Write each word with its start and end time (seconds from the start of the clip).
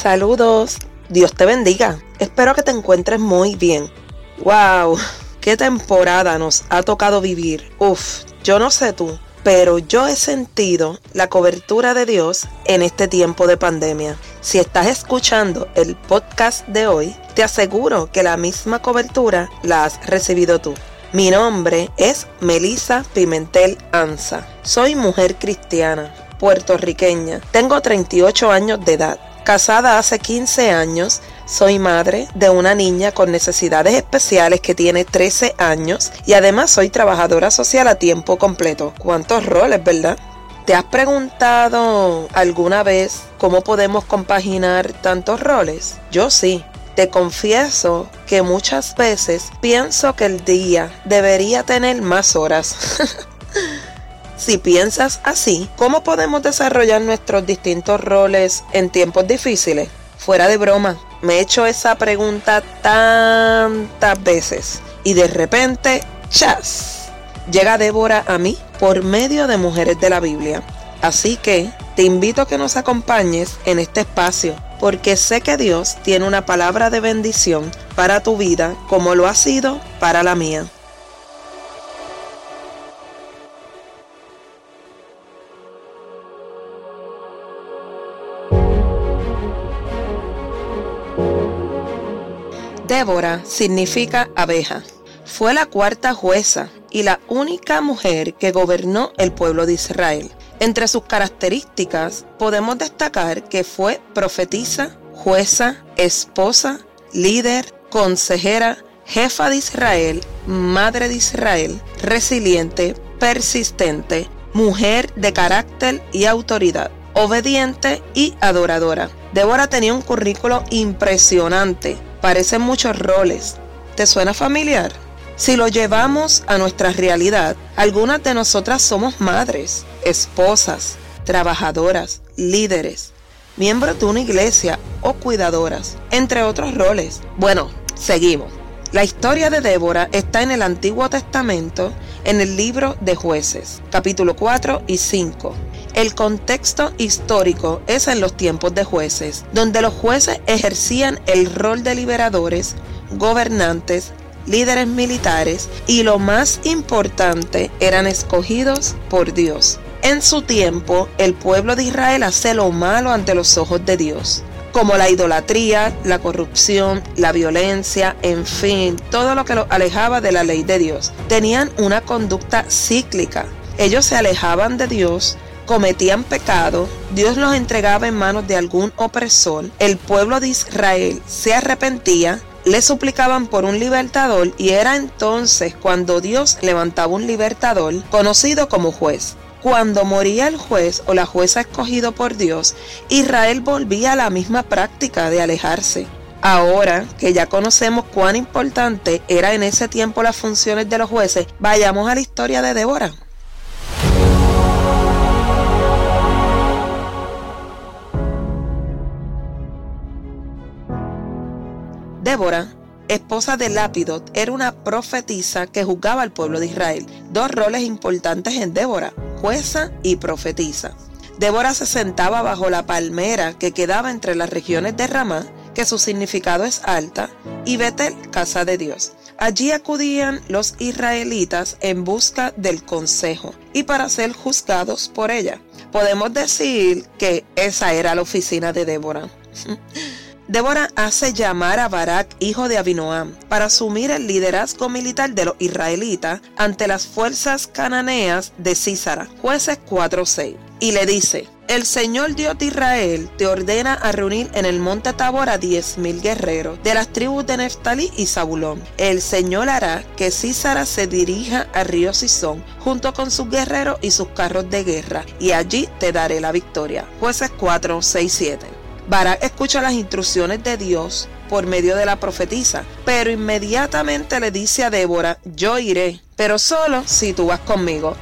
Saludos, 0.00 0.78
Dios 1.08 1.34
te 1.34 1.44
bendiga. 1.44 1.98
Espero 2.20 2.54
que 2.54 2.62
te 2.62 2.70
encuentres 2.70 3.18
muy 3.18 3.56
bien. 3.56 3.90
¡Wow! 4.44 4.96
¿Qué 5.40 5.56
temporada 5.56 6.38
nos 6.38 6.62
ha 6.68 6.84
tocado 6.84 7.20
vivir? 7.20 7.68
Uf, 7.80 8.20
yo 8.44 8.60
no 8.60 8.70
sé 8.70 8.92
tú, 8.92 9.18
pero 9.42 9.80
yo 9.80 10.06
he 10.06 10.14
sentido 10.14 11.00
la 11.14 11.28
cobertura 11.28 11.94
de 11.94 12.06
Dios 12.06 12.46
en 12.64 12.82
este 12.82 13.08
tiempo 13.08 13.48
de 13.48 13.56
pandemia. 13.56 14.16
Si 14.40 14.60
estás 14.60 14.86
escuchando 14.86 15.66
el 15.74 15.96
podcast 15.96 16.64
de 16.68 16.86
hoy, 16.86 17.16
te 17.34 17.42
aseguro 17.42 18.08
que 18.12 18.22
la 18.22 18.36
misma 18.36 18.80
cobertura 18.80 19.50
la 19.64 19.84
has 19.84 20.06
recibido 20.06 20.60
tú. 20.60 20.74
Mi 21.12 21.30
nombre 21.30 21.90
es 21.96 22.28
Melissa 22.40 23.04
Pimentel 23.14 23.76
Anza. 23.90 24.46
Soy 24.62 24.94
mujer 24.94 25.34
cristiana, 25.40 26.14
puertorriqueña. 26.38 27.40
Tengo 27.50 27.80
38 27.80 28.52
años 28.52 28.84
de 28.84 28.92
edad 28.92 29.27
Casada 29.48 29.98
hace 29.98 30.18
15 30.18 30.72
años, 30.72 31.22
soy 31.46 31.78
madre 31.78 32.28
de 32.34 32.50
una 32.50 32.74
niña 32.74 33.12
con 33.12 33.32
necesidades 33.32 33.94
especiales 33.94 34.60
que 34.60 34.74
tiene 34.74 35.06
13 35.06 35.54
años 35.56 36.12
y 36.26 36.34
además 36.34 36.70
soy 36.70 36.90
trabajadora 36.90 37.50
social 37.50 37.88
a 37.88 37.94
tiempo 37.94 38.36
completo. 38.36 38.92
¿Cuántos 38.98 39.46
roles, 39.46 39.82
verdad? 39.82 40.18
¿Te 40.66 40.74
has 40.74 40.84
preguntado 40.84 42.28
alguna 42.34 42.82
vez 42.82 43.22
cómo 43.38 43.62
podemos 43.62 44.04
compaginar 44.04 44.92
tantos 44.92 45.40
roles? 45.40 45.94
Yo 46.12 46.28
sí. 46.28 46.62
Te 46.94 47.08
confieso 47.08 48.06
que 48.26 48.42
muchas 48.42 48.96
veces 48.96 49.44
pienso 49.62 50.14
que 50.14 50.26
el 50.26 50.44
día 50.44 50.90
debería 51.06 51.62
tener 51.62 52.02
más 52.02 52.36
horas. 52.36 52.76
Si 54.38 54.56
piensas 54.56 55.20
así, 55.24 55.68
¿cómo 55.76 56.04
podemos 56.04 56.42
desarrollar 56.42 57.02
nuestros 57.02 57.44
distintos 57.44 58.00
roles 58.00 58.62
en 58.72 58.88
tiempos 58.88 59.26
difíciles? 59.26 59.88
Fuera 60.16 60.46
de 60.46 60.56
broma, 60.56 60.96
me 61.22 61.34
he 61.34 61.40
hecho 61.40 61.66
esa 61.66 61.96
pregunta 61.96 62.62
tantas 62.80 64.22
veces 64.22 64.80
y 65.02 65.14
de 65.14 65.26
repente, 65.26 66.02
¡chas! 66.30 67.08
Llega 67.50 67.78
Débora 67.78 68.24
a 68.28 68.38
mí 68.38 68.56
por 68.78 69.02
medio 69.02 69.48
de 69.48 69.56
Mujeres 69.56 69.98
de 69.98 70.10
la 70.10 70.20
Biblia. 70.20 70.62
Así 71.02 71.36
que 71.36 71.72
te 71.96 72.04
invito 72.04 72.42
a 72.42 72.46
que 72.46 72.58
nos 72.58 72.76
acompañes 72.76 73.56
en 73.64 73.80
este 73.80 74.00
espacio, 74.00 74.54
porque 74.78 75.16
sé 75.16 75.40
que 75.40 75.56
Dios 75.56 75.96
tiene 76.04 76.26
una 76.26 76.46
palabra 76.46 76.90
de 76.90 77.00
bendición 77.00 77.70
para 77.96 78.22
tu 78.22 78.36
vida 78.36 78.76
como 78.88 79.16
lo 79.16 79.26
ha 79.26 79.34
sido 79.34 79.80
para 79.98 80.22
la 80.22 80.36
mía. 80.36 80.66
Débora 92.86 93.42
significa 93.44 94.30
abeja. 94.34 94.82
Fue 95.24 95.52
la 95.52 95.66
cuarta 95.66 96.14
jueza 96.14 96.70
y 96.90 97.02
la 97.02 97.20
única 97.28 97.82
mujer 97.82 98.34
que 98.34 98.50
gobernó 98.50 99.12
el 99.18 99.32
pueblo 99.32 99.66
de 99.66 99.74
Israel. 99.74 100.30
Entre 100.58 100.88
sus 100.88 101.04
características 101.04 102.24
podemos 102.38 102.78
destacar 102.78 103.48
que 103.48 103.62
fue 103.62 104.00
profetisa, 104.14 104.98
jueza, 105.12 105.84
esposa, 105.96 106.80
líder, 107.12 107.74
consejera, 107.90 108.78
jefa 109.04 109.50
de 109.50 109.56
Israel, 109.56 110.20
madre 110.46 111.08
de 111.08 111.14
Israel, 111.14 111.80
resiliente, 112.02 112.94
persistente, 113.18 114.28
mujer 114.52 115.12
de 115.14 115.32
carácter 115.32 116.02
y 116.12 116.24
autoridad, 116.24 116.90
obediente 117.18 118.02
y 118.14 118.34
adoradora. 118.40 119.10
Débora 119.32 119.68
tenía 119.68 119.92
un 119.92 120.02
currículo 120.02 120.64
impresionante 120.70 121.98
parecen 122.20 122.62
muchos 122.62 122.98
roles. 122.98 123.56
¿Te 123.94 124.06
suena 124.06 124.34
familiar? 124.34 124.92
Si 125.36 125.56
lo 125.56 125.68
llevamos 125.68 126.42
a 126.46 126.58
nuestra 126.58 126.90
realidad, 126.90 127.56
algunas 127.76 128.22
de 128.22 128.34
nosotras 128.34 128.82
somos 128.82 129.20
madres, 129.20 129.84
esposas, 130.04 130.96
trabajadoras, 131.24 132.22
líderes, 132.36 133.12
miembros 133.56 133.98
de 134.00 134.06
una 134.06 134.20
iglesia 134.20 134.78
o 135.00 135.14
cuidadoras, 135.14 135.96
entre 136.10 136.42
otros 136.42 136.74
roles. 136.74 137.20
Bueno, 137.36 137.70
seguimos. 137.94 138.52
La 138.90 139.04
historia 139.04 139.50
de 139.50 139.60
Débora 139.60 140.08
está 140.12 140.42
en 140.42 140.50
el 140.50 140.62
Antiguo 140.62 141.08
Testamento, 141.10 141.92
en 142.24 142.40
el 142.40 142.56
libro 142.56 142.96
de 143.00 143.14
jueces, 143.14 143.82
capítulo 143.90 144.34
4 144.34 144.82
y 144.86 144.96
5. 144.96 145.54
El 145.94 146.14
contexto 146.14 146.92
histórico 146.98 147.80
es 147.86 148.08
en 148.08 148.20
los 148.20 148.36
tiempos 148.36 148.74
de 148.74 148.84
jueces, 148.84 149.44
donde 149.52 149.82
los 149.82 149.94
jueces 149.94 150.40
ejercían 150.46 151.20
el 151.26 151.52
rol 151.52 151.82
de 151.82 151.94
liberadores, 151.94 152.76
gobernantes, 153.12 154.12
líderes 154.46 154.86
militares 154.86 155.68
y 155.86 156.02
lo 156.02 156.18
más 156.18 156.60
importante 156.64 157.70
eran 157.80 158.06
escogidos 158.06 158.94
por 159.08 159.34
Dios. 159.34 159.78
En 160.02 160.22
su 160.22 160.42
tiempo, 160.42 161.08
el 161.18 161.34
pueblo 161.34 161.74
de 161.74 161.82
Israel 161.82 162.22
hace 162.22 162.54
lo 162.54 162.70
malo 162.70 163.10
ante 163.10 163.34
los 163.34 163.58
ojos 163.58 163.84
de 163.84 163.96
Dios, 163.96 164.42
como 164.72 164.96
la 164.96 165.10
idolatría, 165.10 165.92
la 166.04 166.20
corrupción, 166.20 167.02
la 167.16 167.32
violencia, 167.32 168.16
en 168.22 168.46
fin, 168.46 168.96
todo 169.10 169.34
lo 169.34 169.44
que 169.44 169.56
los 169.56 169.66
alejaba 169.70 170.20
de 170.20 170.32
la 170.32 170.44
ley 170.44 170.62
de 170.62 170.78
Dios. 170.78 171.12
Tenían 171.28 171.70
una 171.78 172.00
conducta 172.00 172.64
cíclica. 172.70 173.46
Ellos 173.76 174.04
se 174.04 174.16
alejaban 174.16 174.78
de 174.78 174.86
Dios, 174.86 175.36
cometían 175.68 176.24
pecado, 176.24 176.88
Dios 177.14 177.36
los 177.36 177.54
entregaba 177.54 178.08
en 178.08 178.14
manos 178.14 178.48
de 178.48 178.56
algún 178.56 178.90
opresor, 178.96 179.66
el 179.78 179.98
pueblo 179.98 180.40
de 180.40 180.48
Israel 180.48 181.22
se 181.26 181.54
arrepentía, 181.54 182.40
le 182.64 182.80
suplicaban 182.80 183.46
por 183.46 183.66
un 183.66 183.78
libertador 183.78 184.50
y 184.56 184.70
era 184.70 184.96
entonces 184.96 185.74
cuando 185.74 186.22
Dios 186.22 186.56
levantaba 186.62 187.12
un 187.12 187.26
libertador 187.26 188.02
conocido 188.08 188.70
como 188.70 188.92
juez. 188.92 189.36
Cuando 189.62 190.06
moría 190.06 190.48
el 190.48 190.56
juez 190.56 191.02
o 191.06 191.12
la 191.12 191.26
jueza 191.26 191.60
escogido 191.60 192.12
por 192.12 192.36
Dios, 192.36 192.74
Israel 193.10 193.60
volvía 193.60 194.12
a 194.12 194.16
la 194.16 194.30
misma 194.30 194.62
práctica 194.62 195.28
de 195.28 195.42
alejarse. 195.42 196.06
Ahora 196.40 197.04
que 197.18 197.34
ya 197.34 197.46
conocemos 197.46 198.06
cuán 198.06 198.36
importante 198.36 199.20
era 199.28 199.52
en 199.52 199.62
ese 199.62 199.86
tiempo 199.88 200.22
las 200.22 200.36
funciones 200.36 200.88
de 200.88 200.96
los 200.96 201.10
jueces, 201.10 201.46
vayamos 201.58 202.08
a 202.08 202.14
la 202.14 202.20
historia 202.20 202.62
de 202.62 202.72
Débora. 202.72 203.12
Débora, 212.38 212.72
esposa 213.08 213.56
de 213.56 213.68
Lápidot, 213.68 214.30
era 214.32 214.52
una 214.52 214.84
profetisa 214.84 215.66
que 215.66 215.82
juzgaba 215.82 216.22
al 216.22 216.30
pueblo 216.30 216.60
de 216.60 216.66
Israel. 216.66 217.04
Dos 217.32 217.50
roles 217.50 217.82
importantes 217.82 218.54
en 218.54 218.72
Débora, 218.72 219.12
jueza 219.40 219.90
y 220.04 220.14
profetisa. 220.14 220.96
Débora 221.40 221.74
se 221.74 221.84
sentaba 221.84 222.40
bajo 222.42 222.70
la 222.70 222.86
palmera 222.86 223.54
que 223.54 223.72
quedaba 223.72 224.12
entre 224.12 224.36
las 224.36 224.50
regiones 224.50 224.96
de 224.96 225.08
Ramá, 225.08 225.46
que 225.74 225.84
su 225.84 225.98
significado 225.98 226.62
es 226.64 226.80
alta, 226.84 227.28
y 227.64 227.76
Betel, 227.76 228.14
casa 228.30 228.64
de 228.64 228.78
Dios. 228.78 229.14
Allí 229.36 229.72
acudían 229.72 230.40
los 230.46 230.76
israelitas 230.78 231.76
en 231.80 232.04
busca 232.04 232.52
del 232.56 232.84
consejo 232.84 233.52
y 233.72 233.82
para 233.82 234.08
ser 234.08 234.32
juzgados 234.32 235.10
por 235.12 235.32
ella. 235.32 235.60
Podemos 235.90 236.32
decir 236.32 237.04
que 237.18 237.44
esa 237.56 237.94
era 237.94 238.14
la 238.14 238.22
oficina 238.22 238.72
de 238.72 238.84
Débora. 238.84 239.28
Débora 240.48 240.88
hace 240.96 241.34
llamar 241.34 241.78
a 241.78 241.90
Barak, 241.90 242.34
hijo 242.38 242.68
de 242.68 242.78
Abinoam, 242.78 243.34
para 243.50 243.66
asumir 243.66 244.10
el 244.10 244.26
liderazgo 244.26 244.88
militar 244.88 245.34
de 245.34 245.44
los 245.44 245.56
israelitas 245.58 246.40
ante 246.56 246.88
las 246.88 247.06
fuerzas 247.06 247.66
cananeas 247.66 248.54
de 248.56 248.74
Císara, 248.74 249.28
jueces 249.42 249.78
4.6, 249.86 250.56
y 250.80 250.92
le 250.92 251.04
dice, 251.04 251.46
el 251.68 251.84
Señor 251.84 252.34
Dios 252.34 252.56
de 252.56 252.64
Israel 252.64 253.28
te 253.36 253.46
ordena 253.46 253.92
a 253.92 254.10
reunir 254.10 254.50
en 254.54 254.64
el 254.64 254.80
monte 254.80 255.12
Tabor 255.12 255.50
a 255.50 255.58
diez 255.58 255.98
mil 255.98 256.22
guerreros 256.22 256.82
de 256.82 256.94
las 256.94 257.08
tribus 257.08 257.44
de 257.44 257.58
Neftalí 257.58 258.10
y 258.16 258.24
Zabulón. 258.24 258.82
El 258.96 259.20
Señor 259.20 259.68
hará 259.68 260.02
que 260.16 260.30
Císara 260.30 260.86
se 260.86 261.06
dirija 261.06 261.66
al 261.74 261.88
río 261.88 262.14
Sison 262.14 262.64
junto 262.78 263.12
con 263.12 263.30
sus 263.30 263.50
guerreros 263.50 263.98
y 264.00 264.12
sus 264.12 264.28
carros 264.28 264.70
de 264.70 264.82
guerra, 264.82 265.26
y 265.38 265.52
allí 265.52 265.90
te 266.00 266.10
daré 266.10 266.40
la 266.40 266.52
victoria. 266.52 267.04
Jueces 267.20 267.50
4, 267.50 268.00
6, 268.00 268.32
7. 268.32 268.77
Barak 269.08 269.42
escucha 269.42 269.80
las 269.80 269.94
instrucciones 269.94 270.62
de 270.62 270.76
Dios 270.76 271.28
por 271.48 271.66
medio 271.66 271.96
de 271.96 272.04
la 272.04 272.16
profetisa, 272.16 272.84
pero 273.06 273.30
inmediatamente 273.30 274.38
le 274.38 274.50
dice 274.50 274.84
a 274.84 274.90
Débora, 274.90 275.38
yo 275.44 275.78
iré, 275.78 276.20
pero 276.36 276.58
solo 276.58 277.02
si 277.06 277.32
tú 277.32 277.46
vas 277.46 277.60
conmigo. 277.60 278.16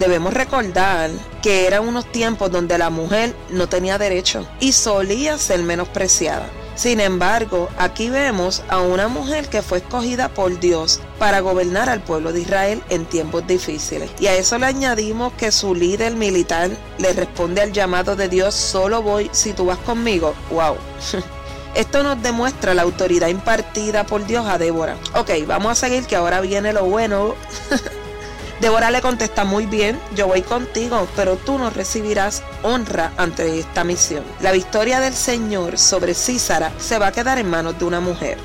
Debemos 0.00 0.34
recordar 0.34 1.08
que 1.40 1.68
eran 1.68 1.86
unos 1.86 2.10
tiempos 2.10 2.50
donde 2.50 2.78
la 2.78 2.90
mujer 2.90 3.32
no 3.50 3.68
tenía 3.68 3.96
derecho 3.96 4.48
y 4.58 4.72
solía 4.72 5.38
ser 5.38 5.62
menospreciada. 5.62 6.50
Sin 6.82 6.98
embargo, 6.98 7.68
aquí 7.78 8.10
vemos 8.10 8.64
a 8.68 8.80
una 8.80 9.06
mujer 9.06 9.48
que 9.48 9.62
fue 9.62 9.78
escogida 9.78 10.30
por 10.30 10.58
Dios 10.58 10.98
para 11.16 11.38
gobernar 11.38 11.88
al 11.88 12.02
pueblo 12.02 12.32
de 12.32 12.40
Israel 12.40 12.82
en 12.88 13.04
tiempos 13.04 13.46
difíciles. 13.46 14.10
Y 14.18 14.26
a 14.26 14.34
eso 14.34 14.58
le 14.58 14.66
añadimos 14.66 15.32
que 15.34 15.52
su 15.52 15.76
líder 15.76 16.16
militar 16.16 16.72
le 16.98 17.12
responde 17.12 17.60
al 17.60 17.70
llamado 17.70 18.16
de 18.16 18.28
Dios, 18.28 18.56
solo 18.56 19.00
voy 19.00 19.30
si 19.30 19.52
tú 19.52 19.66
vas 19.66 19.78
conmigo. 19.78 20.34
¡Wow! 20.50 20.74
Esto 21.76 22.02
nos 22.02 22.20
demuestra 22.20 22.74
la 22.74 22.82
autoridad 22.82 23.28
impartida 23.28 24.04
por 24.04 24.26
Dios 24.26 24.48
a 24.48 24.58
Débora. 24.58 24.96
Ok, 25.14 25.30
vamos 25.46 25.70
a 25.70 25.74
seguir 25.76 26.04
que 26.06 26.16
ahora 26.16 26.40
viene 26.40 26.72
lo 26.72 26.86
bueno. 26.86 27.36
Débora 28.60 28.90
le 28.90 29.00
contesta 29.00 29.44
muy 29.44 29.66
bien, 29.66 29.98
yo 30.14 30.28
voy 30.28 30.42
contigo, 30.42 31.08
pero 31.16 31.36
tú 31.36 31.58
no 31.58 31.70
recibirás 31.70 32.42
honra 32.62 33.12
ante 33.16 33.58
esta 33.58 33.82
misión. 33.82 34.22
La 34.40 34.52
victoria 34.52 35.00
del 35.00 35.14
Señor 35.14 35.78
sobre 35.78 36.14
Císara 36.14 36.72
se 36.78 36.98
va 36.98 37.08
a 37.08 37.12
quedar 37.12 37.38
en 37.38 37.50
manos 37.50 37.78
de 37.78 37.84
una 37.84 38.00
mujer. 38.00 38.38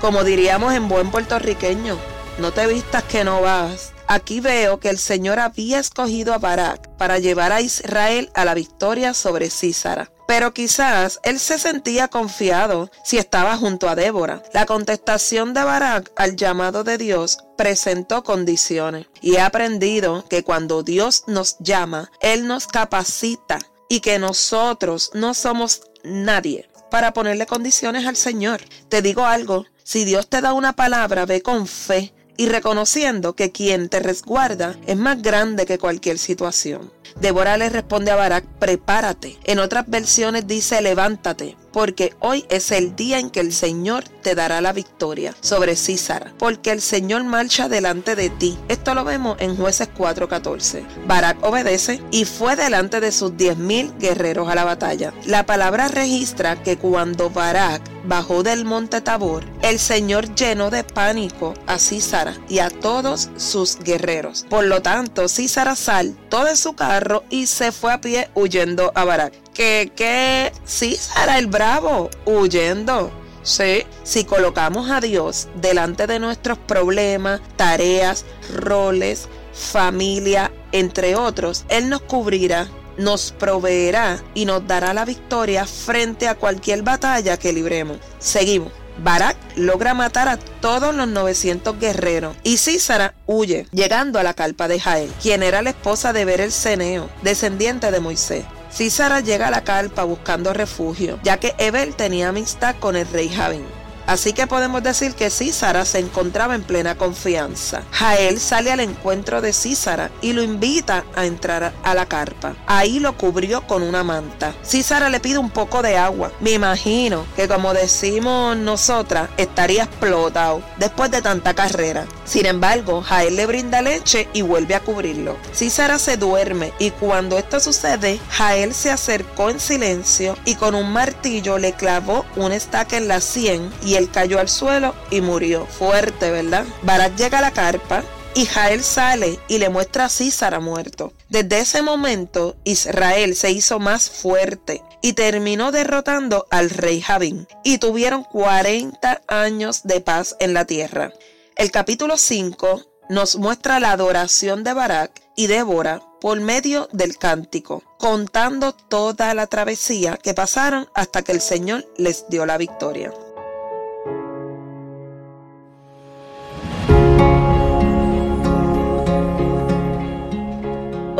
Como 0.00 0.22
diríamos 0.22 0.74
en 0.74 0.88
buen 0.88 1.10
puertorriqueño, 1.10 1.98
no 2.38 2.52
te 2.52 2.66
vistas 2.66 3.02
que 3.04 3.24
no 3.24 3.40
vas. 3.40 3.92
Aquí 4.06 4.40
veo 4.40 4.78
que 4.78 4.90
el 4.90 4.98
Señor 4.98 5.40
había 5.40 5.78
escogido 5.78 6.34
a 6.34 6.38
Barak 6.38 6.88
para 6.96 7.18
llevar 7.18 7.52
a 7.52 7.60
Israel 7.60 8.30
a 8.34 8.44
la 8.44 8.54
victoria 8.54 9.14
sobre 9.14 9.50
Císara. 9.50 10.10
Pero 10.26 10.54
quizás 10.54 11.20
él 11.22 11.38
se 11.38 11.58
sentía 11.58 12.08
confiado 12.08 12.90
si 13.04 13.18
estaba 13.18 13.56
junto 13.56 13.88
a 13.88 13.94
Débora. 13.94 14.42
La 14.52 14.66
contestación 14.66 15.54
de 15.54 15.64
Barak 15.64 16.12
al 16.16 16.36
llamado 16.36 16.84
de 16.84 16.98
Dios 16.98 17.38
presentó 17.56 18.24
condiciones. 18.24 19.06
Y 19.20 19.36
he 19.36 19.40
aprendido 19.40 20.24
que 20.28 20.42
cuando 20.42 20.82
Dios 20.82 21.24
nos 21.26 21.56
llama, 21.58 22.10
Él 22.20 22.46
nos 22.46 22.66
capacita 22.66 23.58
y 23.88 24.00
que 24.00 24.18
nosotros 24.18 25.10
no 25.14 25.34
somos 25.34 25.82
nadie 26.02 26.68
para 26.90 27.12
ponerle 27.12 27.46
condiciones 27.46 28.06
al 28.06 28.16
Señor. 28.16 28.62
Te 28.88 29.02
digo 29.02 29.24
algo, 29.24 29.66
si 29.82 30.04
Dios 30.04 30.28
te 30.28 30.40
da 30.40 30.52
una 30.52 30.74
palabra, 30.74 31.26
ve 31.26 31.42
con 31.42 31.66
fe 31.66 32.14
y 32.36 32.48
reconociendo 32.48 33.34
que 33.34 33.52
quien 33.52 33.88
te 33.88 34.00
resguarda 34.00 34.76
es 34.86 34.96
más 34.96 35.22
grande 35.22 35.66
que 35.66 35.78
cualquier 35.78 36.18
situación. 36.18 36.92
Débora 37.20 37.56
le 37.56 37.68
responde 37.68 38.10
a 38.10 38.16
Barak, 38.16 38.44
prepárate. 38.58 39.38
En 39.44 39.58
otras 39.58 39.84
versiones 39.88 40.46
dice, 40.46 40.80
levántate, 40.82 41.56
porque 41.74 42.14
hoy 42.20 42.46
es 42.50 42.70
el 42.70 42.94
día 42.94 43.18
en 43.18 43.30
que 43.30 43.40
el 43.40 43.52
Señor 43.52 44.04
te 44.04 44.36
dará 44.36 44.60
la 44.60 44.72
victoria 44.72 45.34
sobre 45.40 45.74
Císara, 45.74 46.32
porque 46.38 46.70
el 46.70 46.80
Señor 46.80 47.24
marcha 47.24 47.68
delante 47.68 48.14
de 48.14 48.30
ti. 48.30 48.56
Esto 48.68 48.94
lo 48.94 49.02
vemos 49.02 49.36
en 49.40 49.56
jueces 49.56 49.88
4:14. 49.92 50.86
Barak 51.08 51.42
obedece 51.42 52.00
y 52.12 52.26
fue 52.26 52.54
delante 52.54 53.00
de 53.00 53.10
sus 53.10 53.36
diez 53.36 53.58
mil 53.58 53.92
guerreros 53.98 54.48
a 54.48 54.54
la 54.54 54.62
batalla. 54.62 55.12
La 55.26 55.46
palabra 55.46 55.88
registra 55.88 56.62
que 56.62 56.78
cuando 56.78 57.28
Barak 57.28 57.82
bajó 58.04 58.44
del 58.44 58.64
monte 58.64 59.00
Tabor, 59.00 59.44
el 59.62 59.80
Señor 59.80 60.32
llenó 60.36 60.70
de 60.70 60.84
pánico 60.84 61.54
a 61.66 61.80
Císara 61.80 62.36
y 62.48 62.60
a 62.60 62.70
todos 62.70 63.30
sus 63.36 63.78
guerreros. 63.80 64.46
Por 64.48 64.64
lo 64.64 64.80
tanto, 64.80 65.28
Císara 65.28 65.74
saltó 65.74 66.44
de 66.44 66.56
su 66.56 66.74
carro 66.74 67.24
y 67.30 67.46
se 67.46 67.72
fue 67.72 67.92
a 67.92 68.00
pie 68.00 68.30
huyendo 68.34 68.92
a 68.94 69.04
Barak 69.04 69.43
que, 69.54 69.92
que 69.96 70.52
sí 70.64 70.98
el 71.36 71.46
bravo 71.46 72.10
huyendo. 72.26 73.10
Sí, 73.42 73.84
si 74.04 74.24
colocamos 74.24 74.90
a 74.90 75.00
Dios 75.00 75.48
delante 75.54 76.06
de 76.06 76.18
nuestros 76.18 76.56
problemas, 76.56 77.40
tareas, 77.56 78.24
roles, 78.54 79.28
familia, 79.52 80.50
entre 80.72 81.14
otros, 81.14 81.66
Él 81.68 81.90
nos 81.90 82.00
cubrirá, 82.02 82.68
nos 82.96 83.32
proveerá 83.32 84.22
y 84.32 84.46
nos 84.46 84.66
dará 84.66 84.94
la 84.94 85.04
victoria 85.04 85.66
frente 85.66 86.26
a 86.26 86.36
cualquier 86.36 86.82
batalla 86.82 87.36
que 87.36 87.52
libremos. 87.52 87.98
Seguimos. 88.18 88.72
Barak 88.96 89.36
logra 89.56 89.92
matar 89.92 90.28
a 90.28 90.36
todos 90.36 90.94
los 90.94 91.08
900 91.08 91.80
guerreros 91.80 92.36
y 92.44 92.58
Císara 92.58 93.14
huye, 93.26 93.66
llegando 93.72 94.20
a 94.20 94.22
la 94.22 94.34
calpa 94.34 94.68
de 94.68 94.78
Jael, 94.78 95.10
quien 95.20 95.42
era 95.42 95.62
la 95.62 95.70
esposa 95.70 96.12
de 96.12 96.24
Ber 96.24 96.40
el 96.40 96.52
Ceneo, 96.52 97.10
descendiente 97.22 97.90
de 97.90 97.98
Moisés. 97.98 98.44
Císara 98.74 99.20
llega 99.20 99.46
a 99.46 99.50
la 99.52 99.62
carpa 99.62 100.02
buscando 100.02 100.52
refugio, 100.52 101.20
ya 101.22 101.38
que 101.38 101.54
Ebel 101.58 101.94
tenía 101.94 102.30
amistad 102.30 102.74
con 102.80 102.96
el 102.96 103.06
rey 103.06 103.28
Javín. 103.28 103.83
Así 104.06 104.32
que 104.32 104.46
podemos 104.46 104.82
decir 104.82 105.14
que 105.14 105.30
Císara 105.30 105.84
se 105.84 105.98
encontraba 105.98 106.54
en 106.54 106.62
plena 106.62 106.96
confianza. 106.96 107.82
Jael 107.90 108.38
sale 108.40 108.70
al 108.70 108.80
encuentro 108.80 109.40
de 109.40 109.52
Císara 109.52 110.10
y 110.20 110.32
lo 110.32 110.42
invita 110.42 111.04
a 111.14 111.26
entrar 111.26 111.72
a 111.82 111.94
la 111.94 112.06
carpa. 112.06 112.54
Ahí 112.66 113.00
lo 113.00 113.16
cubrió 113.16 113.66
con 113.66 113.82
una 113.82 114.04
manta. 114.04 114.54
Císara 114.64 115.08
le 115.08 115.20
pide 115.20 115.38
un 115.38 115.50
poco 115.50 115.82
de 115.82 115.96
agua. 115.96 116.32
Me 116.40 116.52
imagino 116.52 117.26
que 117.36 117.48
como 117.48 117.72
decimos 117.72 118.56
nosotras, 118.56 119.30
estaría 119.36 119.84
explotado 119.84 120.62
después 120.78 121.10
de 121.10 121.22
tanta 121.22 121.54
carrera. 121.54 122.06
Sin 122.24 122.46
embargo, 122.46 123.02
Jael 123.02 123.36
le 123.36 123.46
brinda 123.46 123.82
leche 123.82 124.28
y 124.32 124.42
vuelve 124.42 124.74
a 124.74 124.80
cubrirlo. 124.80 125.36
Císara 125.54 125.98
se 125.98 126.16
duerme 126.16 126.72
y 126.78 126.90
cuando 126.90 127.38
esto 127.38 127.60
sucede, 127.60 128.20
Jael 128.30 128.74
se 128.74 128.90
acercó 128.90 129.50
en 129.50 129.60
silencio 129.60 130.36
y 130.44 130.54
con 130.56 130.74
un 130.74 130.92
martillo 130.92 131.58
le 131.58 131.72
clavó 131.72 132.24
un 132.36 132.52
estaca 132.52 132.96
en 132.96 133.08
la 133.08 133.20
sien 133.20 133.72
y 133.84 133.93
él 133.96 134.10
cayó 134.10 134.40
al 134.40 134.48
suelo 134.48 134.94
y 135.10 135.20
murió. 135.20 135.66
Fuerte, 135.66 136.30
¿verdad? 136.30 136.64
Barak 136.82 137.16
llega 137.16 137.38
a 137.38 137.42
la 137.42 137.50
carpa 137.50 138.02
y 138.34 138.46
Jael 138.46 138.82
sale 138.82 139.38
y 139.46 139.58
le 139.58 139.68
muestra 139.68 140.06
a 140.06 140.08
Císara 140.08 140.58
muerto. 140.58 141.12
Desde 141.28 141.60
ese 141.60 141.82
momento, 141.82 142.56
Israel 142.64 143.36
se 143.36 143.52
hizo 143.52 143.78
más 143.78 144.10
fuerte 144.10 144.82
y 145.02 145.12
terminó 145.12 145.70
derrotando 145.70 146.46
al 146.50 146.70
rey 146.70 147.00
Javín. 147.00 147.46
Y 147.62 147.78
tuvieron 147.78 148.24
40 148.24 149.22
años 149.28 149.82
de 149.84 150.00
paz 150.00 150.36
en 150.40 150.52
la 150.52 150.64
tierra. 150.64 151.12
El 151.56 151.70
capítulo 151.70 152.16
5 152.16 152.82
nos 153.08 153.36
muestra 153.36 153.78
la 153.80 153.92
adoración 153.92 154.64
de 154.64 154.72
Barak 154.72 155.22
y 155.36 155.46
Débora 155.46 156.02
por 156.20 156.40
medio 156.40 156.88
del 156.90 157.18
cántico, 157.18 157.82
contando 157.98 158.72
toda 158.72 159.34
la 159.34 159.46
travesía 159.46 160.16
que 160.16 160.34
pasaron 160.34 160.88
hasta 160.94 161.22
que 161.22 161.32
el 161.32 161.40
Señor 161.40 161.86
les 161.98 162.28
dio 162.28 162.46
la 162.46 162.56
victoria. 162.56 163.12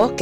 Ok, 0.04 0.20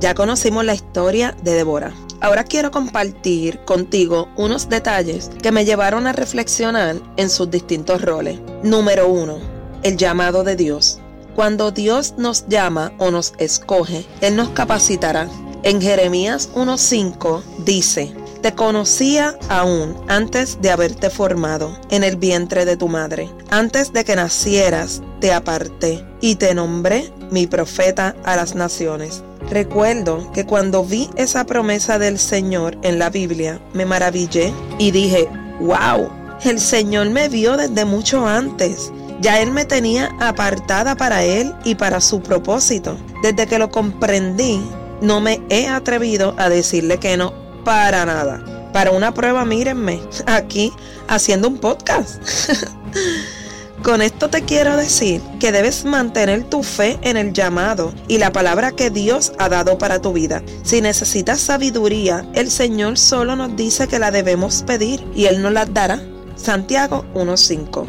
ya 0.00 0.14
conocimos 0.14 0.62
la 0.62 0.74
historia 0.74 1.34
de 1.42 1.54
Débora. 1.54 1.94
Ahora 2.20 2.44
quiero 2.44 2.70
compartir 2.70 3.58
contigo 3.60 4.28
unos 4.36 4.68
detalles 4.68 5.30
que 5.42 5.50
me 5.50 5.64
llevaron 5.64 6.06
a 6.06 6.12
reflexionar 6.12 6.96
en 7.16 7.30
sus 7.30 7.50
distintos 7.50 8.02
roles. 8.02 8.38
Número 8.62 9.08
1. 9.08 9.38
El 9.82 9.96
llamado 9.96 10.44
de 10.44 10.56
Dios. 10.56 11.00
Cuando 11.34 11.70
Dios 11.70 12.16
nos 12.18 12.48
llama 12.48 12.92
o 12.98 13.10
nos 13.10 13.32
escoge, 13.38 14.04
Él 14.20 14.36
nos 14.36 14.50
capacitará. 14.50 15.26
En 15.62 15.80
Jeremías 15.80 16.50
1.5 16.54 17.44
dice, 17.64 18.12
te 18.46 18.54
conocía 18.54 19.36
aún 19.48 19.96
antes 20.06 20.60
de 20.60 20.70
haberte 20.70 21.10
formado 21.10 21.76
en 21.90 22.04
el 22.04 22.14
vientre 22.14 22.64
de 22.64 22.76
tu 22.76 22.86
madre. 22.86 23.28
Antes 23.50 23.92
de 23.92 24.04
que 24.04 24.14
nacieras, 24.14 25.02
te 25.18 25.32
aparté 25.32 26.04
y 26.20 26.36
te 26.36 26.54
nombré 26.54 27.12
mi 27.32 27.48
profeta 27.48 28.14
a 28.22 28.36
las 28.36 28.54
naciones. 28.54 29.24
Recuerdo 29.50 30.30
que 30.30 30.46
cuando 30.46 30.84
vi 30.84 31.10
esa 31.16 31.44
promesa 31.44 31.98
del 31.98 32.20
Señor 32.20 32.78
en 32.82 33.00
la 33.00 33.10
Biblia, 33.10 33.60
me 33.74 33.84
maravillé 33.84 34.54
y 34.78 34.92
dije, 34.92 35.28
wow, 35.58 36.08
el 36.44 36.60
Señor 36.60 37.10
me 37.10 37.28
vio 37.28 37.56
desde 37.56 37.84
mucho 37.84 38.28
antes. 38.28 38.92
Ya 39.20 39.40
Él 39.40 39.50
me 39.50 39.64
tenía 39.64 40.14
apartada 40.20 40.94
para 40.94 41.24
Él 41.24 41.52
y 41.64 41.74
para 41.74 42.00
su 42.00 42.20
propósito. 42.20 42.96
Desde 43.24 43.48
que 43.48 43.58
lo 43.58 43.72
comprendí, 43.72 44.62
no 45.00 45.20
me 45.20 45.42
he 45.48 45.66
atrevido 45.66 46.36
a 46.38 46.48
decirle 46.48 46.98
que 46.98 47.16
no 47.16 47.45
para 47.66 48.06
nada. 48.06 48.70
Para 48.72 48.92
una 48.92 49.12
prueba, 49.12 49.44
mírenme, 49.44 50.00
aquí 50.26 50.72
haciendo 51.08 51.48
un 51.48 51.58
podcast. 51.58 52.22
Con 53.82 54.02
esto 54.02 54.30
te 54.30 54.42
quiero 54.42 54.76
decir 54.76 55.20
que 55.40 55.50
debes 55.50 55.84
mantener 55.84 56.44
tu 56.44 56.62
fe 56.62 56.96
en 57.02 57.16
el 57.16 57.32
llamado 57.32 57.92
y 58.06 58.18
la 58.18 58.30
palabra 58.30 58.70
que 58.70 58.90
Dios 58.90 59.32
ha 59.38 59.48
dado 59.48 59.78
para 59.78 60.00
tu 60.00 60.12
vida. 60.12 60.44
Si 60.62 60.80
necesitas 60.80 61.40
sabiduría, 61.40 62.24
el 62.34 62.52
Señor 62.52 62.98
solo 62.98 63.34
nos 63.34 63.56
dice 63.56 63.88
que 63.88 63.98
la 63.98 64.12
debemos 64.12 64.62
pedir 64.62 65.04
y 65.14 65.24
Él 65.24 65.42
nos 65.42 65.52
la 65.52 65.66
dará. 65.66 66.00
Santiago 66.36 67.04
1.5. 67.14 67.84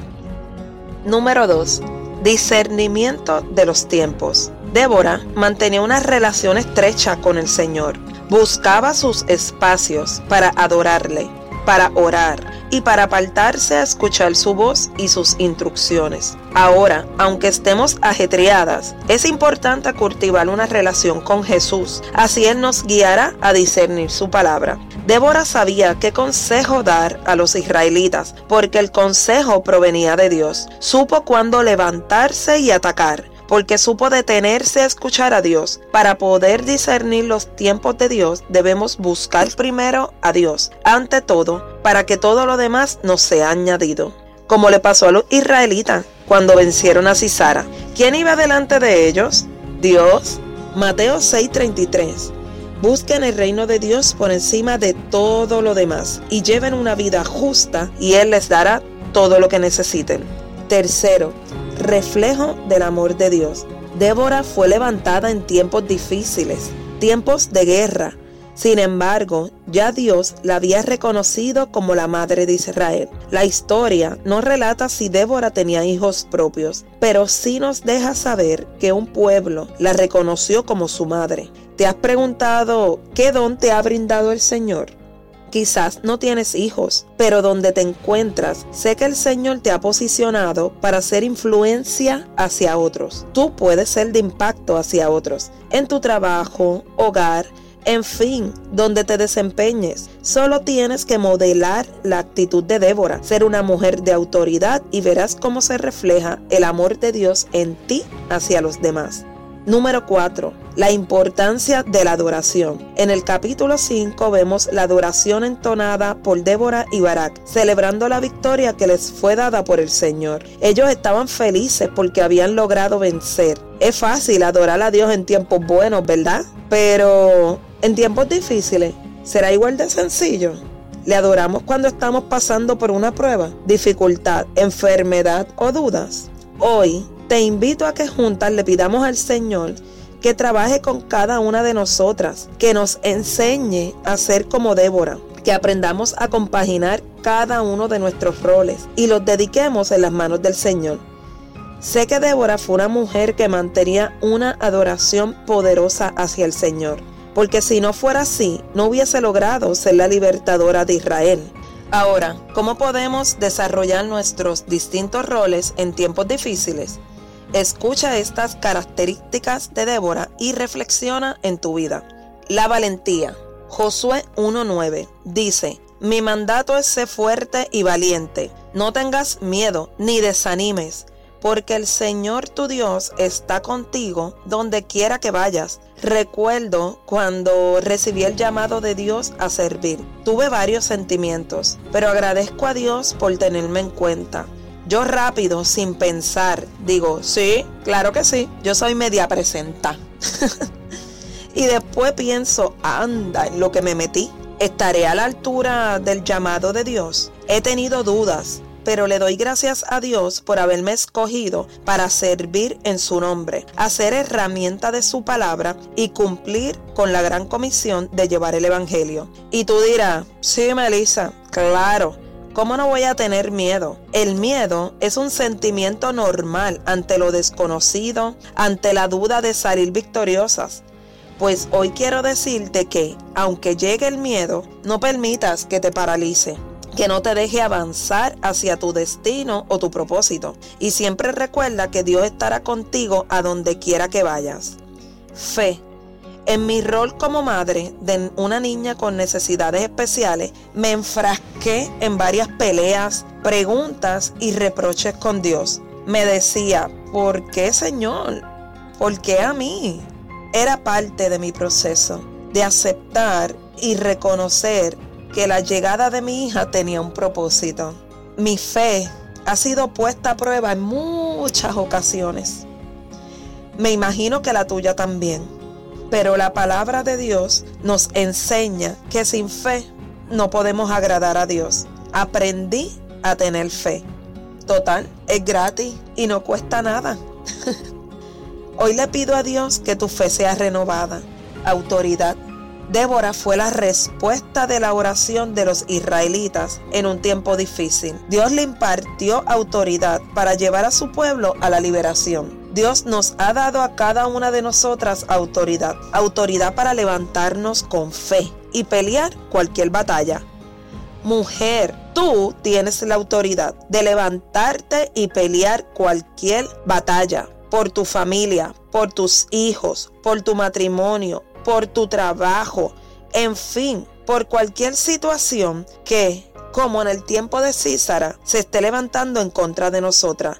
Número 1.06 1.46
2. 1.46 1.82
Discernimiento 2.24 3.42
de 3.42 3.66
los 3.68 3.88
tiempos. 3.88 4.52
Débora 4.74 5.22
mantenía 5.36 5.82
una 5.84 6.00
relación 6.00 6.58
estrecha 6.58 7.18
con 7.18 7.38
el 7.38 7.48
Señor. 7.48 8.17
Buscaba 8.30 8.94
sus 8.94 9.24
espacios 9.30 10.22
para 10.28 10.50
adorarle, 10.58 11.30
para 11.66 11.92
orar 11.96 12.68
y 12.70 12.82
para 12.82 13.04
apartarse 13.04 13.76
a 13.76 13.84
escuchar 13.84 14.36
su 14.36 14.54
voz 14.54 14.90
y 14.98 15.08
sus 15.08 15.36
instrucciones. 15.40 16.38
Ahora, 16.54 17.06
aunque 17.18 17.48
estemos 17.48 17.98
ajetreadas, 18.02 18.96
es 19.08 19.24
importante 19.24 19.94
cultivar 19.94 20.50
una 20.50 20.66
relación 20.66 21.22
con 21.22 21.42
Jesús, 21.42 22.04
así 22.14 22.46
Él 22.46 22.60
nos 22.60 22.84
guiará 22.84 23.34
a 23.40 23.54
discernir 23.54 24.10
su 24.10 24.30
palabra. 24.30 24.78
Débora 25.06 25.46
sabía 25.46 25.96
qué 25.98 26.12
consejo 26.12 26.84
dar 26.84 27.22
a 27.26 27.38
los 27.38 27.56
israelitas, 27.56 28.36
porque 28.50 28.80
el 28.80 28.92
consejo 28.92 29.64
provenía 29.64 30.18
de 30.18 30.28
Dios. 30.28 30.68
Supo 30.80 31.24
cuándo 31.24 31.64
levantarse 31.64 32.60
y 32.60 32.72
atacar 32.72 33.37
porque 33.48 33.78
supo 33.78 34.10
detenerse 34.10 34.82
a 34.82 34.86
escuchar 34.86 35.34
a 35.34 35.42
Dios. 35.42 35.80
Para 35.92 36.18
poder 36.18 36.66
discernir 36.66 37.26
los 37.26 37.56
tiempos 37.56 37.98
de 37.98 38.10
Dios, 38.10 38.44
debemos 38.50 38.98
buscar 38.98 39.50
primero 39.56 40.14
a 40.22 40.34
Dios, 40.34 40.72
ante 40.84 41.22
todo, 41.22 41.82
para 41.82 42.06
que 42.06 42.18
todo 42.18 42.46
lo 42.46 42.58
demás 42.58 43.00
nos 43.04 43.22
sea 43.22 43.50
añadido. 43.50 44.14
Como 44.48 44.70
le 44.70 44.80
pasó 44.80 45.08
a 45.08 45.12
los 45.12 45.26
israelitas 45.30 46.06
cuando 46.28 46.56
vencieron 46.56 47.08
a 47.08 47.16
Cisara. 47.16 47.66
¿Quién 47.96 48.16
iba 48.16 48.36
delante 48.36 48.80
de 48.80 49.08
ellos? 49.08 49.46
Dios. 49.82 50.40
Mateo 50.76 51.18
6:33. 51.18 52.32
Busquen 52.82 53.24
el 53.24 53.36
reino 53.36 53.66
de 53.66 53.80
Dios 53.80 54.14
por 54.14 54.32
encima 54.32 54.78
de 54.78 54.94
todo 54.94 55.64
lo 55.64 55.74
demás 55.74 56.22
y 56.30 56.44
lleven 56.44 56.76
una 56.76 56.94
vida 56.94 57.26
justa 57.26 57.90
y 58.00 58.14
Él 58.14 58.30
les 58.30 58.50
dará 58.50 58.84
todo 59.14 59.40
lo 59.40 59.50
que 59.50 59.58
necesiten. 59.58 60.24
Tercero, 60.68 61.34
reflejo 61.80 62.56
del 62.68 62.82
amor 62.82 63.18
de 63.18 63.30
Dios. 63.30 63.66
Débora 63.98 64.44
fue 64.44 64.68
levantada 64.68 65.32
en 65.32 65.46
tiempos 65.46 65.88
difíciles, 65.88 66.72
tiempos 67.00 67.52
de 67.52 67.66
guerra. 67.66 68.14
Sin 68.54 68.80
embargo, 68.80 69.52
ya 69.68 69.92
Dios 69.92 70.34
la 70.42 70.56
había 70.56 70.82
reconocido 70.82 71.72
como 71.72 71.94
la 71.94 72.08
madre 72.08 72.48
de 72.48 72.54
Israel. 72.54 73.08
La 73.30 73.46
historia 73.46 74.18
no 74.26 74.42
relata 74.42 74.90
si 74.90 75.10
Débora 75.10 75.52
tenía 75.52 75.86
hijos 75.86 76.28
propios, 76.30 76.84
pero 77.00 77.28
sí 77.28 77.60
nos 77.60 77.84
deja 77.84 78.16
saber 78.16 78.66
que 78.80 78.94
un 78.94 79.06
pueblo 79.06 79.68
la 79.78 79.94
reconoció 79.94 80.66
como 80.66 80.88
su 80.88 81.06
madre. 81.06 81.52
¿Te 81.76 81.86
has 81.86 81.96
preguntado 81.96 83.00
qué 83.14 83.32
don 83.32 83.60
te 83.60 83.72
ha 83.72 83.82
brindado 83.84 84.32
el 84.32 84.40
Señor? 84.40 84.88
Quizás 85.50 86.02
no 86.04 86.20
tienes 86.20 86.56
hijos, 86.56 87.06
pero 87.18 87.42
donde 87.42 87.72
te 87.72 87.82
encuentras, 87.82 88.66
sé 88.72 88.96
que 88.96 89.06
el 89.06 89.16
Señor 89.16 89.60
te 89.60 89.72
ha 89.72 89.80
posicionado 89.80 90.72
para 90.82 90.98
hacer 90.98 91.24
influencia 91.24 92.28
hacia 92.36 92.78
otros. 92.78 93.26
Tú 93.34 93.56
puedes 93.56 93.90
ser 93.90 94.12
de 94.12 94.20
impacto 94.20 94.78
hacia 94.78 95.10
otros, 95.10 95.52
en 95.72 95.88
tu 95.88 96.00
trabajo, 96.00 96.84
hogar, 96.98 97.46
en 97.86 98.04
fin, 98.04 98.54
donde 98.74 99.06
te 99.06 99.18
desempeñes. 99.18 100.10
Solo 100.22 100.60
tienes 100.62 101.06
que 101.06 101.18
modelar 101.18 101.88
la 102.04 102.20
actitud 102.20 102.64
de 102.64 102.80
Débora, 102.80 103.24
ser 103.24 103.46
una 103.46 103.64
mujer 103.64 104.02
de 104.04 104.12
autoridad 104.12 104.84
y 104.92 105.00
verás 105.00 105.38
cómo 105.38 105.62
se 105.62 105.78
refleja 105.78 106.40
el 106.50 106.66
amor 106.66 107.00
de 107.00 107.14
Dios 107.14 107.48
en 107.54 107.76
ti 107.88 108.04
hacia 108.30 108.60
los 108.60 108.82
demás. 108.82 109.26
Número 109.68 110.06
4. 110.06 110.54
La 110.78 110.92
importancia 110.92 111.84
de 111.84 112.06
la 112.06 112.14
adoración. 112.14 112.78
En 112.96 113.10
el 113.10 113.26
capítulo 113.26 113.78
5 113.78 114.32
vemos 114.32 114.70
la 114.72 114.84
adoración 114.84 115.44
entonada 115.44 116.16
por 116.16 116.42
Débora 116.42 116.86
y 116.90 117.02
Barak, 117.02 117.46
celebrando 117.46 118.08
la 118.08 118.22
victoria 118.22 118.78
que 118.78 118.88
les 118.88 119.12
fue 119.12 119.36
dada 119.36 119.66
por 119.66 119.82
el 119.82 119.90
Señor. 119.90 120.46
Ellos 120.62 120.90
estaban 120.90 121.28
felices 121.28 121.90
porque 121.94 122.22
habían 122.22 122.56
logrado 122.56 122.98
vencer. 122.98 123.60
Es 123.82 123.98
fácil 123.98 124.44
adorar 124.44 124.82
a 124.82 124.90
Dios 124.90 125.14
en 125.14 125.26
tiempos 125.26 125.60
buenos, 125.68 126.06
¿verdad? 126.06 126.46
Pero 126.70 127.60
en 127.82 127.94
tiempos 127.94 128.30
difíciles, 128.30 128.94
¿será 129.26 129.52
igual 129.52 129.76
de 129.76 129.90
sencillo? 129.90 130.54
Le 131.04 131.16
adoramos 131.16 131.64
cuando 131.64 131.90
estamos 131.90 132.24
pasando 132.30 132.78
por 132.78 132.90
una 132.90 133.14
prueba, 133.14 133.50
dificultad, 133.66 134.46
enfermedad 134.56 135.46
o 135.58 135.74
dudas. 135.74 136.30
Hoy 136.58 137.06
te 137.28 137.42
invito 137.42 137.86
a 137.86 137.94
que 137.94 138.08
juntas 138.08 138.52
le 138.52 138.64
pidamos 138.64 139.04
al 139.04 139.18
Señor 139.18 139.76
que 140.22 140.34
trabaje 140.34 140.82
con 140.82 141.02
cada 141.02 141.40
una 141.40 141.62
de 141.62 141.74
nosotras, 141.74 142.50
que 142.58 142.74
nos 142.74 143.00
enseñe 143.04 143.94
a 144.04 144.18
ser 144.18 144.48
como 144.48 144.76
Débora, 144.76 145.20
que 145.44 145.54
aprendamos 145.54 146.16
a 146.18 146.28
compaginar 146.28 147.04
cada 147.22 147.62
uno 147.62 147.88
de 147.88 148.00
nuestros 148.00 148.42
roles 148.42 148.88
y 148.96 149.08
los 149.08 149.24
dediquemos 149.26 149.92
en 149.92 150.02
las 150.02 150.12
manos 150.12 150.42
del 150.42 150.56
Señor. 150.56 151.00
Sé 151.80 152.08
que 152.08 152.20
Débora 152.20 152.58
fue 152.58 152.76
una 152.76 152.88
mujer 152.88 153.36
que 153.36 153.48
mantenía 153.48 154.18
una 154.22 154.58
adoración 154.60 155.36
poderosa 155.46 156.14
hacia 156.16 156.46
el 156.46 156.54
Señor, 156.54 156.98
porque 157.36 157.62
si 157.62 157.80
no 157.80 157.94
fuera 157.94 158.22
así, 158.22 158.62
no 158.74 158.86
hubiese 158.86 159.22
logrado 159.22 159.76
ser 159.76 159.96
la 159.96 160.08
libertadora 160.08 160.86
de 160.86 160.96
Israel. 160.96 161.40
Ahora, 161.92 162.36
¿cómo 162.54 162.78
podemos 162.78 163.38
desarrollar 163.40 164.06
nuestros 164.06 164.66
distintos 164.66 165.26
roles 165.26 165.74
en 165.78 165.94
tiempos 165.94 166.28
difíciles? 166.28 167.00
Escucha 167.58 168.20
estas 168.20 168.56
características 168.56 169.74
de 169.74 169.88
Débora 169.88 170.30
y 170.38 170.52
reflexiona 170.52 171.40
en 171.42 171.58
tu 171.58 171.74
vida. 171.74 172.08
La 172.50 172.68
valentía. 172.68 173.36
Josué 173.68 174.24
1.9 174.36 175.10
dice, 175.24 175.82
mi 176.00 176.22
mandato 176.22 176.78
es 176.78 176.86
ser 176.86 177.08
fuerte 177.08 177.68
y 177.72 177.82
valiente. 177.82 178.52
No 178.76 178.94
tengas 178.94 179.42
miedo 179.42 179.90
ni 179.98 180.22
desanimes, 180.22 181.08
porque 181.42 181.76
el 181.76 181.88
Señor 181.88 182.48
tu 182.48 182.68
Dios 182.68 183.12
está 183.18 183.64
contigo 183.64 184.36
donde 184.46 184.84
quiera 184.84 185.18
que 185.18 185.32
vayas. 185.32 185.80
Recuerdo 186.04 187.00
cuando 187.08 187.82
recibí 187.82 188.24
el 188.24 188.36
llamado 188.36 188.82
de 188.82 188.94
Dios 188.94 189.34
a 189.40 189.50
servir. 189.50 190.00
Tuve 190.24 190.50
varios 190.50 190.86
sentimientos, 190.86 191.80
pero 191.92 192.10
agradezco 192.10 192.68
a 192.68 192.76
Dios 192.76 193.16
por 193.16 193.36
tenerme 193.40 193.80
en 193.80 193.90
cuenta. 193.90 194.46
Yo 194.88 195.04
rápido, 195.04 195.66
sin 195.66 195.96
pensar, 195.96 196.66
digo, 196.86 197.22
sí, 197.22 197.66
claro 197.84 198.14
que 198.14 198.24
sí, 198.24 198.48
yo 198.64 198.74
soy 198.74 198.96
media 198.96 199.28
presenta. 199.28 199.98
y 201.56 201.66
después 201.66 202.14
pienso, 202.14 202.74
anda, 202.84 203.48
en 203.48 203.60
lo 203.60 203.70
que 203.72 203.82
me 203.82 203.96
metí. 203.96 204.32
¿Estaré 204.60 205.06
a 205.06 205.14
la 205.14 205.26
altura 205.26 206.00
del 206.00 206.24
llamado 206.24 206.72
de 206.72 206.86
Dios? 206.86 207.34
He 207.50 207.60
tenido 207.60 208.04
dudas, 208.04 208.62
pero 208.86 209.08
le 209.08 209.20
doy 209.20 209.36
gracias 209.36 209.84
a 209.90 210.00
Dios 210.00 210.40
por 210.40 210.58
haberme 210.58 210.94
escogido 210.94 211.68
para 211.84 212.10
servir 212.10 212.80
en 212.86 212.98
su 212.98 213.20
nombre, 213.20 213.66
hacer 213.76 214.14
herramienta 214.14 214.94
de 214.94 215.02
su 215.02 215.26
palabra 215.26 215.76
y 215.98 216.10
cumplir 216.10 216.80
con 216.96 217.12
la 217.12 217.22
gran 217.22 217.46
comisión 217.46 218.10
de 218.14 218.30
llevar 218.30 218.56
el 218.56 218.64
Evangelio. 218.64 219.30
Y 219.52 219.66
tú 219.66 219.82
dirás, 219.82 220.26
sí, 220.40 220.74
Melissa, 220.74 221.34
claro 221.52 222.27
¿Cómo 222.58 222.76
no 222.76 222.88
voy 222.88 223.04
a 223.04 223.14
tener 223.14 223.52
miedo? 223.52 224.00
El 224.14 224.34
miedo 224.34 224.96
es 225.00 225.16
un 225.18 225.30
sentimiento 225.30 226.12
normal 226.12 226.82
ante 226.86 227.20
lo 227.20 227.32
desconocido, 227.32 228.36
ante 228.56 228.96
la 228.96 229.08
duda 229.08 229.42
de 229.42 229.54
salir 229.54 229.92
victoriosas. 229.92 230.82
Pues 231.38 231.68
hoy 231.70 231.92
quiero 231.92 232.24
decirte 232.24 232.86
que, 232.88 233.16
aunque 233.36 233.76
llegue 233.76 234.08
el 234.08 234.18
miedo, 234.18 234.64
no 234.84 235.00
permitas 235.00 235.66
que 235.66 235.80
te 235.80 235.92
paralice, 235.92 236.58
que 236.96 237.08
no 237.08 237.22
te 237.22 237.36
deje 237.36 237.62
avanzar 237.62 238.36
hacia 238.42 238.78
tu 238.78 238.92
destino 238.92 239.68
o 239.68 239.78
tu 239.78 239.92
propósito. 239.92 240.56
Y 240.80 240.90
siempre 240.90 241.32
recuerda 241.34 241.92
que 241.92 242.02
Dios 242.02 242.26
estará 242.26 242.64
contigo 242.64 243.28
a 243.30 243.44
donde 243.44 243.78
quiera 243.78 244.08
que 244.08 244.24
vayas. 244.24 244.78
Fe. 245.36 245.80
En 246.48 246.66
mi 246.66 246.80
rol 246.80 247.18
como 247.18 247.44
madre 247.44 247.94
de 248.00 248.32
una 248.38 248.62
niña 248.62 248.96
con 248.96 249.18
necesidades 249.18 249.82
especiales, 249.82 250.54
me 250.74 250.92
enfrasqué 250.92 251.92
en 252.00 252.18
varias 252.18 252.48
peleas, 252.48 253.26
preguntas 253.44 254.34
y 254.40 254.54
reproches 254.54 255.14
con 255.16 255.42
Dios. 255.42 255.82
Me 256.06 256.24
decía, 256.24 256.90
¿por 257.12 257.52
qué 257.52 257.74
Señor? 257.74 258.44
¿Por 258.98 259.20
qué 259.20 259.42
a 259.42 259.52
mí? 259.52 260.00
Era 260.54 260.86
parte 260.86 261.30
de 261.30 261.38
mi 261.38 261.52
proceso 261.52 262.24
de 262.54 262.64
aceptar 262.64 263.54
y 263.82 263.96
reconocer 263.96 264.98
que 265.34 265.48
la 265.48 265.60
llegada 265.60 266.10
de 266.10 266.22
mi 266.22 266.48
hija 266.48 266.72
tenía 266.72 267.02
un 267.02 267.12
propósito. 267.12 267.94
Mi 268.38 268.58
fe 268.58 269.10
ha 269.46 269.58
sido 269.58 269.94
puesta 269.94 270.32
a 270.32 270.38
prueba 270.38 270.72
en 270.72 270.80
muchas 270.80 271.76
ocasiones. 271.76 272.66
Me 273.78 273.92
imagino 273.92 274.42
que 274.42 274.54
la 274.54 274.66
tuya 274.66 274.96
también. 274.96 275.57
Pero 276.10 276.38
la 276.38 276.54
palabra 276.54 277.04
de 277.04 277.18
Dios 277.18 277.66
nos 277.84 278.10
enseña 278.14 278.96
que 279.10 279.26
sin 279.26 279.50
fe 279.50 279.86
no 280.30 280.50
podemos 280.50 280.92
agradar 280.92 281.38
a 281.38 281.46
Dios. 281.46 281.86
Aprendí 282.14 282.98
a 283.24 283.36
tener 283.36 283.70
fe. 283.70 284.04
Total, 284.66 285.08
es 285.28 285.44
gratis 285.44 285.96
y 286.16 286.28
no 286.28 286.44
cuesta 286.44 286.82
nada. 286.82 287.18
Hoy 288.78 288.94
le 288.94 289.08
pido 289.08 289.36
a 289.36 289.44
Dios 289.44 289.80
que 289.80 289.96
tu 289.96 290.08
fe 290.08 290.30
sea 290.30 290.56
renovada. 290.56 291.22
Autoridad. 291.66 292.36
Débora 292.90 293.34
fue 293.34 293.58
la 293.58 293.70
respuesta 293.70 294.66
de 294.66 294.80
la 294.80 294.94
oración 294.94 295.56
de 295.56 295.66
los 295.66 295.84
israelitas 295.88 296.80
en 296.94 297.06
un 297.06 297.22
tiempo 297.22 297.58
difícil. 297.58 298.16
Dios 298.30 298.52
le 298.54 298.62
impartió 298.62 299.44
autoridad 299.46 300.22
para 300.34 300.54
llevar 300.54 300.86
a 300.86 300.92
su 300.92 301.12
pueblo 301.12 301.54
a 301.60 301.70
la 301.70 301.82
liberación. 301.82 302.67
Dios 302.78 303.08
nos 303.08 303.34
ha 303.40 303.54
dado 303.54 303.82
a 303.82 303.96
cada 303.96 304.28
una 304.28 304.52
de 304.52 304.62
nosotras 304.62 305.26
autoridad. 305.30 305.96
Autoridad 306.12 306.76
para 306.76 306.94
levantarnos 306.94 307.82
con 307.82 308.12
fe 308.12 308.54
y 308.72 308.84
pelear 308.84 309.36
cualquier 309.50 309.90
batalla. 309.90 310.44
Mujer, 311.24 311.96
tú 312.14 312.54
tienes 312.62 313.02
la 313.02 313.16
autoridad 313.16 313.74
de 313.90 314.04
levantarte 314.04 315.12
y 315.16 315.28
pelear 315.28 315.92
cualquier 315.96 316.68
batalla 316.86 317.50
por 317.72 317.90
tu 317.90 318.06
familia, 318.06 318.76
por 318.92 319.12
tus 319.12 319.48
hijos, 319.50 320.14
por 320.22 320.44
tu 320.44 320.54
matrimonio, 320.54 321.44
por 321.66 321.88
tu 321.88 322.08
trabajo, 322.08 322.94
en 323.34 323.56
fin, 323.56 324.08
por 324.28 324.48
cualquier 324.48 324.96
situación 324.96 325.88
que, 326.06 326.54
como 326.74 327.02
en 327.02 327.08
el 327.08 327.24
tiempo 327.24 327.60
de 327.60 327.74
Císara, 327.74 328.38
se 328.44 328.60
esté 328.60 328.82
levantando 328.82 329.42
en 329.42 329.50
contra 329.50 329.90
de 329.90 330.00
nosotras. 330.00 330.60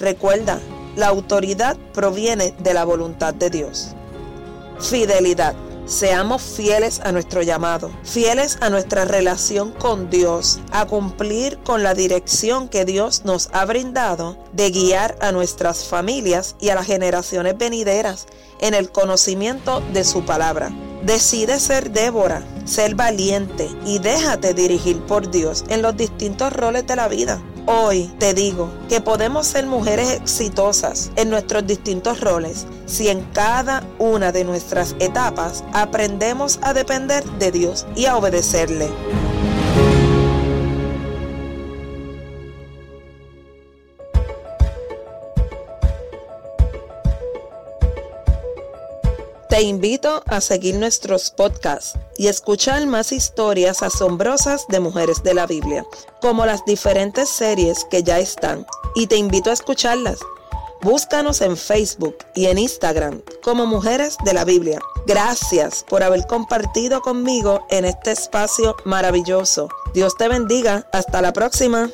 Recuerda, 0.00 0.58
la 0.96 1.08
autoridad 1.08 1.76
proviene 1.92 2.54
de 2.58 2.74
la 2.74 2.84
voluntad 2.84 3.34
de 3.34 3.50
Dios. 3.50 3.94
Fidelidad. 4.80 5.54
Seamos 5.84 6.42
fieles 6.42 7.00
a 7.00 7.10
nuestro 7.10 7.42
llamado, 7.42 7.90
fieles 8.04 8.56
a 8.60 8.70
nuestra 8.70 9.04
relación 9.04 9.72
con 9.72 10.10
Dios, 10.10 10.60
a 10.70 10.86
cumplir 10.86 11.58
con 11.58 11.82
la 11.82 11.92
dirección 11.92 12.68
que 12.68 12.84
Dios 12.84 13.24
nos 13.24 13.48
ha 13.52 13.64
brindado 13.64 14.38
de 14.52 14.70
guiar 14.70 15.18
a 15.20 15.32
nuestras 15.32 15.84
familias 15.84 16.54
y 16.60 16.68
a 16.68 16.76
las 16.76 16.86
generaciones 16.86 17.58
venideras 17.58 18.26
en 18.60 18.74
el 18.74 18.92
conocimiento 18.92 19.82
de 19.92 20.04
su 20.04 20.24
palabra. 20.24 20.70
Decide 21.02 21.58
ser 21.58 21.90
Débora, 21.90 22.44
ser 22.64 22.94
valiente 22.94 23.68
y 23.84 23.98
déjate 23.98 24.54
dirigir 24.54 25.00
por 25.02 25.32
Dios 25.32 25.64
en 25.68 25.82
los 25.82 25.96
distintos 25.96 26.52
roles 26.52 26.86
de 26.86 26.94
la 26.94 27.08
vida. 27.08 27.42
Hoy 27.66 28.10
te 28.18 28.34
digo 28.34 28.68
que 28.88 29.00
podemos 29.00 29.46
ser 29.46 29.66
mujeres 29.66 30.10
exitosas 30.10 31.12
en 31.14 31.30
nuestros 31.30 31.64
distintos 31.64 32.20
roles 32.20 32.66
si 32.86 33.08
en 33.08 33.22
cada 33.32 33.86
una 34.00 34.32
de 34.32 34.42
nuestras 34.42 34.96
etapas 34.98 35.62
aprendemos 35.72 36.58
a 36.62 36.74
depender 36.74 37.22
de 37.38 37.52
Dios 37.52 37.86
y 37.94 38.06
a 38.06 38.16
obedecerle. 38.16 38.88
Te 49.52 49.60
invito 49.60 50.22
a 50.28 50.40
seguir 50.40 50.76
nuestros 50.76 51.30
podcasts 51.30 51.92
y 52.16 52.28
escuchar 52.28 52.86
más 52.86 53.12
historias 53.12 53.82
asombrosas 53.82 54.64
de 54.68 54.80
mujeres 54.80 55.22
de 55.22 55.34
la 55.34 55.46
Biblia, 55.46 55.84
como 56.22 56.46
las 56.46 56.64
diferentes 56.64 57.28
series 57.28 57.84
que 57.90 58.02
ya 58.02 58.18
están, 58.18 58.64
y 58.94 59.08
te 59.08 59.16
invito 59.16 59.50
a 59.50 59.52
escucharlas. 59.52 60.20
Búscanos 60.80 61.42
en 61.42 61.58
Facebook 61.58 62.16
y 62.34 62.46
en 62.46 62.56
Instagram 62.56 63.20
como 63.44 63.66
Mujeres 63.66 64.16
de 64.24 64.32
la 64.32 64.46
Biblia. 64.46 64.80
Gracias 65.06 65.84
por 65.86 66.02
haber 66.02 66.26
compartido 66.26 67.02
conmigo 67.02 67.66
en 67.68 67.84
este 67.84 68.12
espacio 68.12 68.74
maravilloso. 68.86 69.68
Dios 69.92 70.16
te 70.16 70.28
bendiga. 70.28 70.88
Hasta 70.92 71.20
la 71.20 71.34
próxima. 71.34 71.90